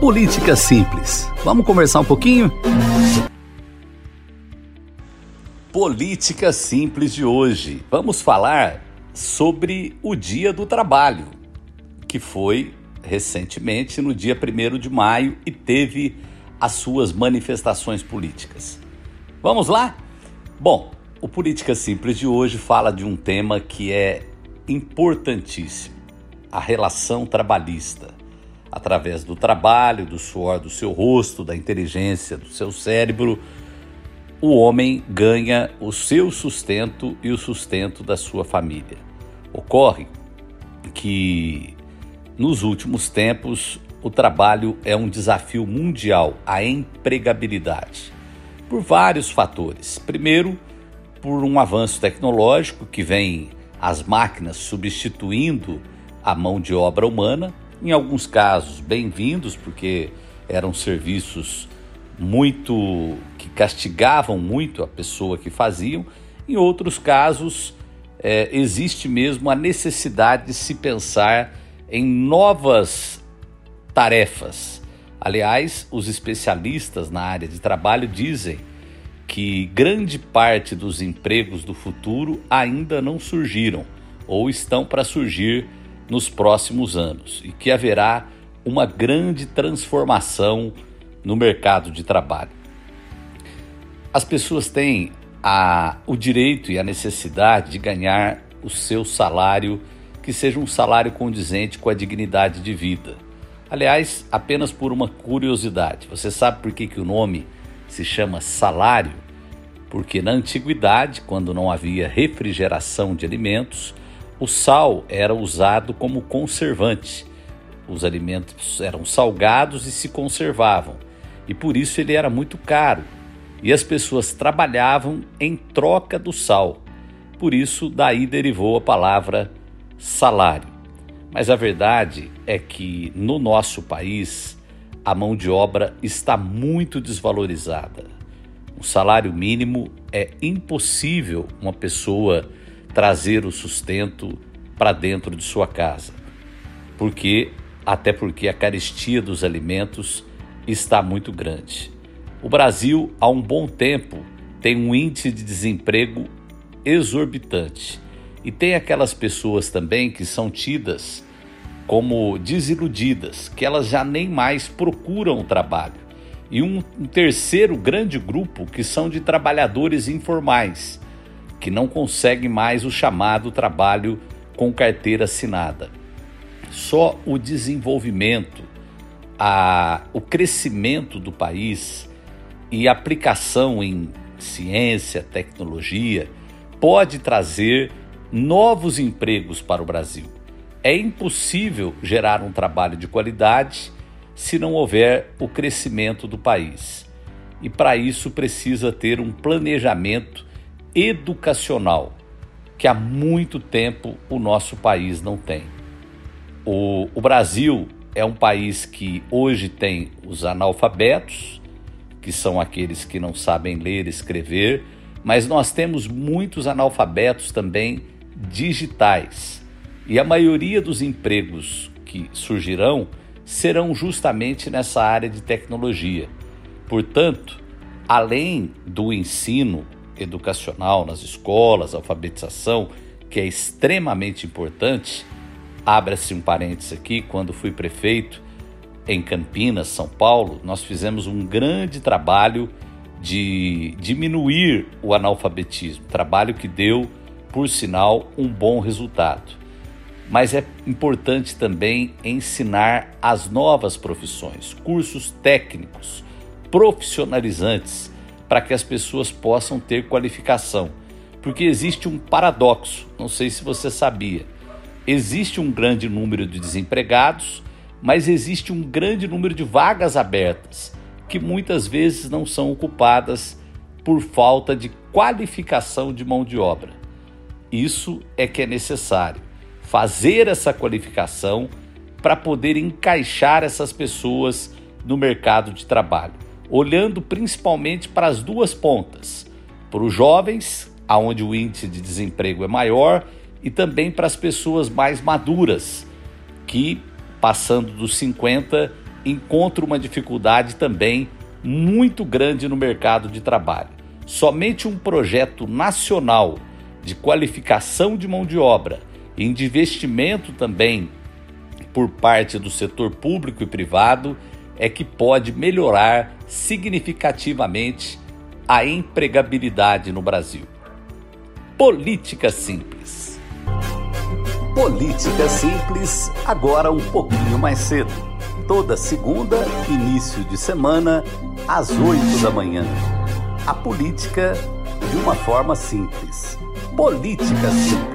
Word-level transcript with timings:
Política 0.00 0.54
Simples. 0.56 1.30
Vamos 1.44 1.64
conversar 1.64 2.00
um 2.00 2.04
pouquinho? 2.04 2.52
Política 5.72 6.52
Simples 6.52 7.14
de 7.14 7.24
hoje. 7.24 7.82
Vamos 7.90 8.20
falar 8.20 8.82
sobre 9.12 9.96
o 10.02 10.14
Dia 10.14 10.52
do 10.52 10.66
Trabalho, 10.66 11.26
que 12.06 12.18
foi 12.18 12.74
recentemente 13.02 14.00
no 14.02 14.14
dia 14.14 14.36
1 14.36 14.78
de 14.78 14.90
maio 14.90 15.38
e 15.46 15.50
teve 15.50 16.16
as 16.60 16.72
suas 16.72 17.12
manifestações 17.12 18.02
políticas. 18.02 18.78
Vamos 19.42 19.68
lá? 19.68 19.96
Bom, 20.58 20.90
o 21.20 21.28
Política 21.28 21.74
Simples 21.74 22.18
de 22.18 22.26
hoje 22.26 22.58
fala 22.58 22.90
de 22.90 23.04
um 23.04 23.16
tema 23.16 23.60
que 23.60 23.92
é 23.92 24.26
importantíssimo: 24.68 25.96
a 26.50 26.60
relação 26.60 27.24
trabalhista. 27.24 28.23
Através 28.74 29.22
do 29.22 29.36
trabalho, 29.36 30.04
do 30.04 30.18
suor 30.18 30.58
do 30.58 30.68
seu 30.68 30.90
rosto, 30.90 31.44
da 31.44 31.54
inteligência 31.54 32.36
do 32.36 32.48
seu 32.48 32.72
cérebro, 32.72 33.38
o 34.40 34.56
homem 34.56 35.00
ganha 35.08 35.70
o 35.78 35.92
seu 35.92 36.28
sustento 36.32 37.16
e 37.22 37.30
o 37.30 37.38
sustento 37.38 38.02
da 38.02 38.16
sua 38.16 38.44
família. 38.44 38.98
Ocorre 39.52 40.08
que 40.92 41.76
nos 42.36 42.64
últimos 42.64 43.08
tempos 43.08 43.78
o 44.02 44.10
trabalho 44.10 44.76
é 44.84 44.96
um 44.96 45.08
desafio 45.08 45.64
mundial, 45.64 46.34
a 46.44 46.64
empregabilidade, 46.64 48.12
por 48.68 48.80
vários 48.80 49.30
fatores. 49.30 50.00
Primeiro, 50.00 50.58
por 51.22 51.44
um 51.44 51.60
avanço 51.60 52.00
tecnológico 52.00 52.86
que 52.86 53.04
vem 53.04 53.50
as 53.80 54.02
máquinas 54.02 54.56
substituindo 54.56 55.80
a 56.24 56.34
mão 56.34 56.60
de 56.60 56.74
obra 56.74 57.06
humana, 57.06 57.54
em 57.84 57.92
alguns 57.92 58.26
casos 58.26 58.80
bem-vindos, 58.80 59.54
porque 59.54 60.08
eram 60.48 60.72
serviços 60.72 61.68
muito 62.18 63.18
que 63.36 63.50
castigavam 63.50 64.38
muito 64.38 64.82
a 64.82 64.86
pessoa 64.86 65.36
que 65.36 65.50
faziam, 65.50 66.06
em 66.48 66.56
outros 66.56 66.96
casos 66.96 67.74
é, 68.18 68.48
existe 68.56 69.06
mesmo 69.06 69.50
a 69.50 69.54
necessidade 69.54 70.46
de 70.46 70.54
se 70.54 70.76
pensar 70.76 71.54
em 71.90 72.02
novas 72.02 73.22
tarefas. 73.92 74.80
Aliás, 75.20 75.86
os 75.90 76.08
especialistas 76.08 77.10
na 77.10 77.20
área 77.20 77.46
de 77.46 77.60
trabalho 77.60 78.08
dizem 78.08 78.60
que 79.26 79.66
grande 79.66 80.18
parte 80.18 80.74
dos 80.74 81.02
empregos 81.02 81.64
do 81.64 81.74
futuro 81.74 82.40
ainda 82.48 83.02
não 83.02 83.18
surgiram 83.18 83.84
ou 84.26 84.48
estão 84.48 84.86
para 84.86 85.04
surgir 85.04 85.66
nos 86.08 86.28
próximos 86.28 86.96
anos 86.96 87.40
e 87.44 87.52
que 87.52 87.70
haverá 87.70 88.26
uma 88.64 88.86
grande 88.86 89.46
transformação 89.46 90.72
no 91.22 91.36
mercado 91.36 91.90
de 91.90 92.02
trabalho. 92.02 92.50
As 94.12 94.24
pessoas 94.24 94.68
têm 94.68 95.12
a, 95.42 95.96
o 96.06 96.16
direito 96.16 96.70
e 96.70 96.78
a 96.78 96.84
necessidade 96.84 97.72
de 97.72 97.78
ganhar 97.78 98.42
o 98.62 98.70
seu 98.70 99.04
salário 99.04 99.80
que 100.22 100.32
seja 100.32 100.58
um 100.58 100.66
salário 100.66 101.12
condizente 101.12 101.78
com 101.78 101.90
a 101.90 101.94
dignidade 101.94 102.60
de 102.60 102.72
vida. 102.72 103.16
Aliás, 103.68 104.26
apenas 104.32 104.72
por 104.72 104.92
uma 104.92 105.08
curiosidade, 105.08 106.06
você 106.08 106.30
sabe 106.30 106.62
por 106.62 106.72
que, 106.72 106.86
que 106.86 107.00
o 107.00 107.04
nome 107.04 107.46
se 107.88 108.04
chama 108.04 108.40
salário? 108.40 109.12
Porque 109.90 110.22
na 110.22 110.30
antiguidade, 110.30 111.20
quando 111.20 111.52
não 111.52 111.70
havia 111.70 112.08
refrigeração 112.08 113.14
de 113.14 113.26
alimentos, 113.26 113.94
o 114.38 114.46
sal 114.46 115.04
era 115.08 115.34
usado 115.34 115.94
como 115.94 116.22
conservante. 116.22 117.24
Os 117.88 118.04
alimentos 118.04 118.80
eram 118.80 119.04
salgados 119.04 119.86
e 119.86 119.92
se 119.92 120.08
conservavam, 120.08 120.96
e 121.46 121.54
por 121.54 121.76
isso 121.76 122.00
ele 122.00 122.14
era 122.14 122.30
muito 122.30 122.58
caro. 122.58 123.04
E 123.62 123.72
as 123.72 123.82
pessoas 123.82 124.32
trabalhavam 124.32 125.22
em 125.38 125.56
troca 125.56 126.18
do 126.18 126.32
sal. 126.32 126.82
Por 127.38 127.54
isso, 127.54 127.88
daí 127.88 128.26
derivou 128.26 128.76
a 128.76 128.80
palavra 128.80 129.50
salário. 129.98 130.68
Mas 131.32 131.50
a 131.50 131.56
verdade 131.56 132.30
é 132.46 132.58
que 132.58 133.12
no 133.14 133.38
nosso 133.38 133.82
país 133.82 134.58
a 135.04 135.14
mão 135.14 135.36
de 135.36 135.50
obra 135.50 135.94
está 136.02 136.36
muito 136.36 137.00
desvalorizada. 137.00 138.04
O 138.78 138.82
salário 138.82 139.32
mínimo 139.32 139.90
é 140.12 140.30
impossível 140.40 141.46
uma 141.60 141.72
pessoa 141.72 142.48
trazer 142.94 143.44
o 143.44 143.50
sustento 143.52 144.38
para 144.78 144.92
dentro 144.92 145.34
de 145.34 145.42
sua 145.42 145.66
casa. 145.66 146.12
Porque 146.96 147.50
até 147.84 148.12
porque 148.12 148.48
a 148.48 148.54
carestia 148.54 149.20
dos 149.20 149.44
alimentos 149.44 150.24
está 150.66 151.02
muito 151.02 151.32
grande. 151.32 151.92
O 152.42 152.48
Brasil, 152.48 153.12
há 153.20 153.28
um 153.28 153.42
bom 153.42 153.66
tempo, 153.66 154.24
tem 154.60 154.76
um 154.76 154.94
índice 154.94 155.30
de 155.30 155.42
desemprego 155.42 156.26
exorbitante. 156.84 158.00
E 158.44 158.52
tem 158.52 158.74
aquelas 158.74 159.12
pessoas 159.12 159.70
também 159.70 160.10
que 160.10 160.24
são 160.24 160.50
tidas 160.50 161.24
como 161.86 162.38
desiludidas, 162.38 163.48
que 163.48 163.64
elas 163.64 163.88
já 163.88 164.04
nem 164.04 164.28
mais 164.28 164.68
procuram 164.68 165.40
o 165.40 165.44
trabalho. 165.44 166.04
E 166.50 166.62
um, 166.62 166.82
um 166.98 167.06
terceiro 167.06 167.76
grande 167.76 168.18
grupo 168.18 168.66
que 168.66 168.84
são 168.84 169.08
de 169.08 169.20
trabalhadores 169.20 170.08
informais, 170.08 171.00
que 171.64 171.70
não 171.70 171.88
conseguem 171.88 172.50
mais 172.50 172.84
o 172.84 172.90
chamado 172.90 173.50
trabalho 173.50 174.20
com 174.54 174.70
carteira 174.70 175.24
assinada. 175.24 175.88
Só 176.70 177.18
o 177.24 177.38
desenvolvimento, 177.38 178.62
a, 179.38 180.02
o 180.12 180.20
crescimento 180.20 181.18
do 181.18 181.32
país 181.32 182.06
e 182.70 182.86
aplicação 182.86 183.82
em 183.82 184.10
ciência, 184.38 185.22
tecnologia 185.22 186.28
pode 186.78 187.18
trazer 187.18 187.90
novos 188.30 188.98
empregos 188.98 189.62
para 189.62 189.82
o 189.82 189.86
Brasil. 189.86 190.26
É 190.82 190.94
impossível 190.94 191.94
gerar 192.02 192.42
um 192.42 192.52
trabalho 192.52 192.94
de 192.94 193.08
qualidade 193.08 193.90
se 194.34 194.58
não 194.58 194.74
houver 194.74 195.32
o 195.40 195.48
crescimento 195.48 196.26
do 196.26 196.36
país. 196.36 197.08
E 197.62 197.70
para 197.70 197.96
isso 197.96 198.30
precisa 198.30 198.92
ter 198.92 199.18
um 199.18 199.32
planejamento 199.32 200.44
educacional 200.94 202.12
que 202.76 202.86
há 202.86 202.94
muito 202.94 203.58
tempo 203.58 204.16
o 204.28 204.38
nosso 204.38 204.76
país 204.76 205.22
não 205.22 205.36
tem. 205.36 205.62
O, 206.64 207.08
o 207.14 207.20
Brasil 207.20 207.88
é 208.14 208.24
um 208.24 208.32
país 208.32 208.86
que 208.86 209.22
hoje 209.30 209.68
tem 209.68 210.10
os 210.26 210.44
analfabetos, 210.44 211.60
que 212.20 212.32
são 212.32 212.60
aqueles 212.60 213.04
que 213.04 213.20
não 213.20 213.34
sabem 213.34 213.76
ler 213.76 214.06
e 214.06 214.10
escrever, 214.10 214.82
mas 215.22 215.46
nós 215.46 215.72
temos 215.72 216.06
muitos 216.06 216.66
analfabetos 216.66 217.50
também 217.50 218.02
digitais. 218.36 219.64
E 220.06 220.18
a 220.18 220.24
maioria 220.24 220.80
dos 220.80 221.02
empregos 221.02 221.90
que 222.04 222.28
surgirão 222.32 223.08
serão 223.44 223.94
justamente 223.94 224.70
nessa 224.70 225.02
área 225.02 225.28
de 225.28 225.42
tecnologia. 225.42 226.28
Portanto, 226.88 227.62
além 228.08 228.70
do 228.86 229.12
ensino 229.12 229.86
educacional 230.18 231.04
nas 231.04 231.22
escolas, 231.22 231.94
alfabetização, 231.94 232.88
que 233.28 233.40
é 233.40 233.46
extremamente 233.46 234.46
importante, 234.46 235.26
abra-se 235.84 236.32
um 236.34 236.40
parênteses 236.40 236.92
aqui, 236.92 237.22
quando 237.22 237.52
fui 237.52 237.70
prefeito 237.70 238.42
em 239.06 239.20
Campinas, 239.20 239.88
São 239.88 240.08
Paulo, 240.08 240.60
nós 240.64 240.82
fizemos 240.82 241.26
um 241.26 241.44
grande 241.44 242.00
trabalho 242.00 242.70
de 243.20 243.94
diminuir 243.98 244.86
o 245.02 245.14
analfabetismo, 245.14 246.04
trabalho 246.04 246.54
que 246.54 246.68
deu 246.68 247.08
por 247.50 247.68
sinal, 247.68 248.30
um 248.36 248.48
bom 248.48 248.80
resultado. 248.80 249.52
Mas 250.30 250.54
é 250.54 250.64
importante 250.86 251.54
também 251.54 252.14
ensinar 252.24 253.10
as 253.20 253.48
novas 253.50 253.96
profissões, 253.96 254.74
cursos 254.82 255.30
técnicos, 255.30 256.24
profissionalizantes, 256.70 258.10
para 258.48 258.60
que 258.60 258.74
as 258.74 258.82
pessoas 258.82 259.30
possam 259.30 259.80
ter 259.80 260.08
qualificação. 260.08 260.90
Porque 261.42 261.64
existe 261.64 262.08
um 262.08 262.18
paradoxo, 262.18 263.06
não 263.18 263.28
sei 263.28 263.50
se 263.50 263.62
você 263.62 263.90
sabia. 263.90 264.46
Existe 265.06 265.60
um 265.60 265.70
grande 265.70 266.08
número 266.08 266.46
de 266.46 266.58
desempregados, 266.58 267.62
mas 268.00 268.28
existe 268.28 268.72
um 268.72 268.82
grande 268.82 269.28
número 269.28 269.54
de 269.54 269.62
vagas 269.62 270.16
abertas 270.16 270.94
que 271.28 271.38
muitas 271.38 271.86
vezes 271.86 272.30
não 272.30 272.46
são 272.46 272.70
ocupadas 272.70 273.58
por 274.04 274.20
falta 274.20 274.76
de 274.76 274.90
qualificação 275.12 276.12
de 276.12 276.24
mão 276.24 276.44
de 276.44 276.58
obra. 276.58 276.92
Isso 277.72 278.20
é 278.36 278.46
que 278.46 278.62
é 278.62 278.66
necessário, 278.66 279.40
fazer 279.82 280.48
essa 280.48 280.72
qualificação 280.72 281.68
para 282.22 282.36
poder 282.36 282.76
encaixar 282.76 283.64
essas 283.64 283.92
pessoas 283.92 284.74
no 285.04 285.16
mercado 285.16 285.72
de 285.72 285.84
trabalho, 285.84 286.34
olhando 286.70 287.20
principalmente 287.20 288.08
para 288.08 288.26
as 288.26 288.42
duas 288.42 288.74
pontas, 288.74 289.46
para 289.90 290.02
os 290.02 290.12
jovens, 290.12 290.92
aonde 291.06 291.42
o 291.42 291.54
índice 291.54 291.86
de 291.86 292.00
desemprego 292.00 292.64
é 292.64 292.68
maior, 292.68 293.26
e 293.62 293.70
também 293.70 294.10
para 294.10 294.26
as 294.26 294.36
pessoas 294.36 294.88
mais 294.88 295.20
maduras, 295.20 296.06
que 296.66 297.00
passando 297.40 297.92
dos 297.92 298.16
50 298.16 298.92
encontra 299.24 299.84
uma 299.84 299.98
dificuldade 299.98 300.76
também 300.76 301.28
muito 301.62 302.24
grande 302.24 302.68
no 302.68 302.76
mercado 302.76 303.28
de 303.28 303.40
trabalho. 303.40 303.88
Somente 304.26 304.86
um 304.86 304.98
projeto 304.98 305.66
nacional 305.66 306.58
de 307.02 307.14
qualificação 307.14 308.16
de 308.16 308.26
mão 308.26 308.44
de 308.44 308.58
obra 308.58 309.00
e 309.36 309.50
de 309.52 309.64
investimento 309.64 310.52
também 310.52 311.08
por 311.92 312.08
parte 312.08 312.58
do 312.58 312.70
setor 312.70 313.12
público 313.12 313.62
e 313.62 313.66
privado 313.66 314.36
é 314.76 314.88
que 314.88 315.04
pode 315.04 315.52
melhorar 315.52 316.36
significativamente 316.46 318.18
a 318.66 318.84
empregabilidade 318.84 320.12
no 320.12 320.22
Brasil. 320.22 320.62
Política 321.76 322.50
Simples. 322.50 323.38
Política 324.74 325.48
Simples, 325.48 326.30
agora 326.44 326.90
um 326.90 327.00
pouquinho 327.10 327.58
mais 327.58 327.78
cedo. 327.78 328.10
Toda 328.66 328.96
segunda, 328.96 329.58
início 329.88 330.42
de 330.44 330.56
semana, 330.56 331.22
às 331.68 331.90
8 331.90 332.42
da 332.42 332.50
manhã. 332.50 332.84
A 333.66 333.74
política 333.74 334.54
de 335.10 335.16
uma 335.18 335.34
forma 335.34 335.76
simples. 335.76 336.58
Política 336.96 337.70
Simples. 337.70 338.13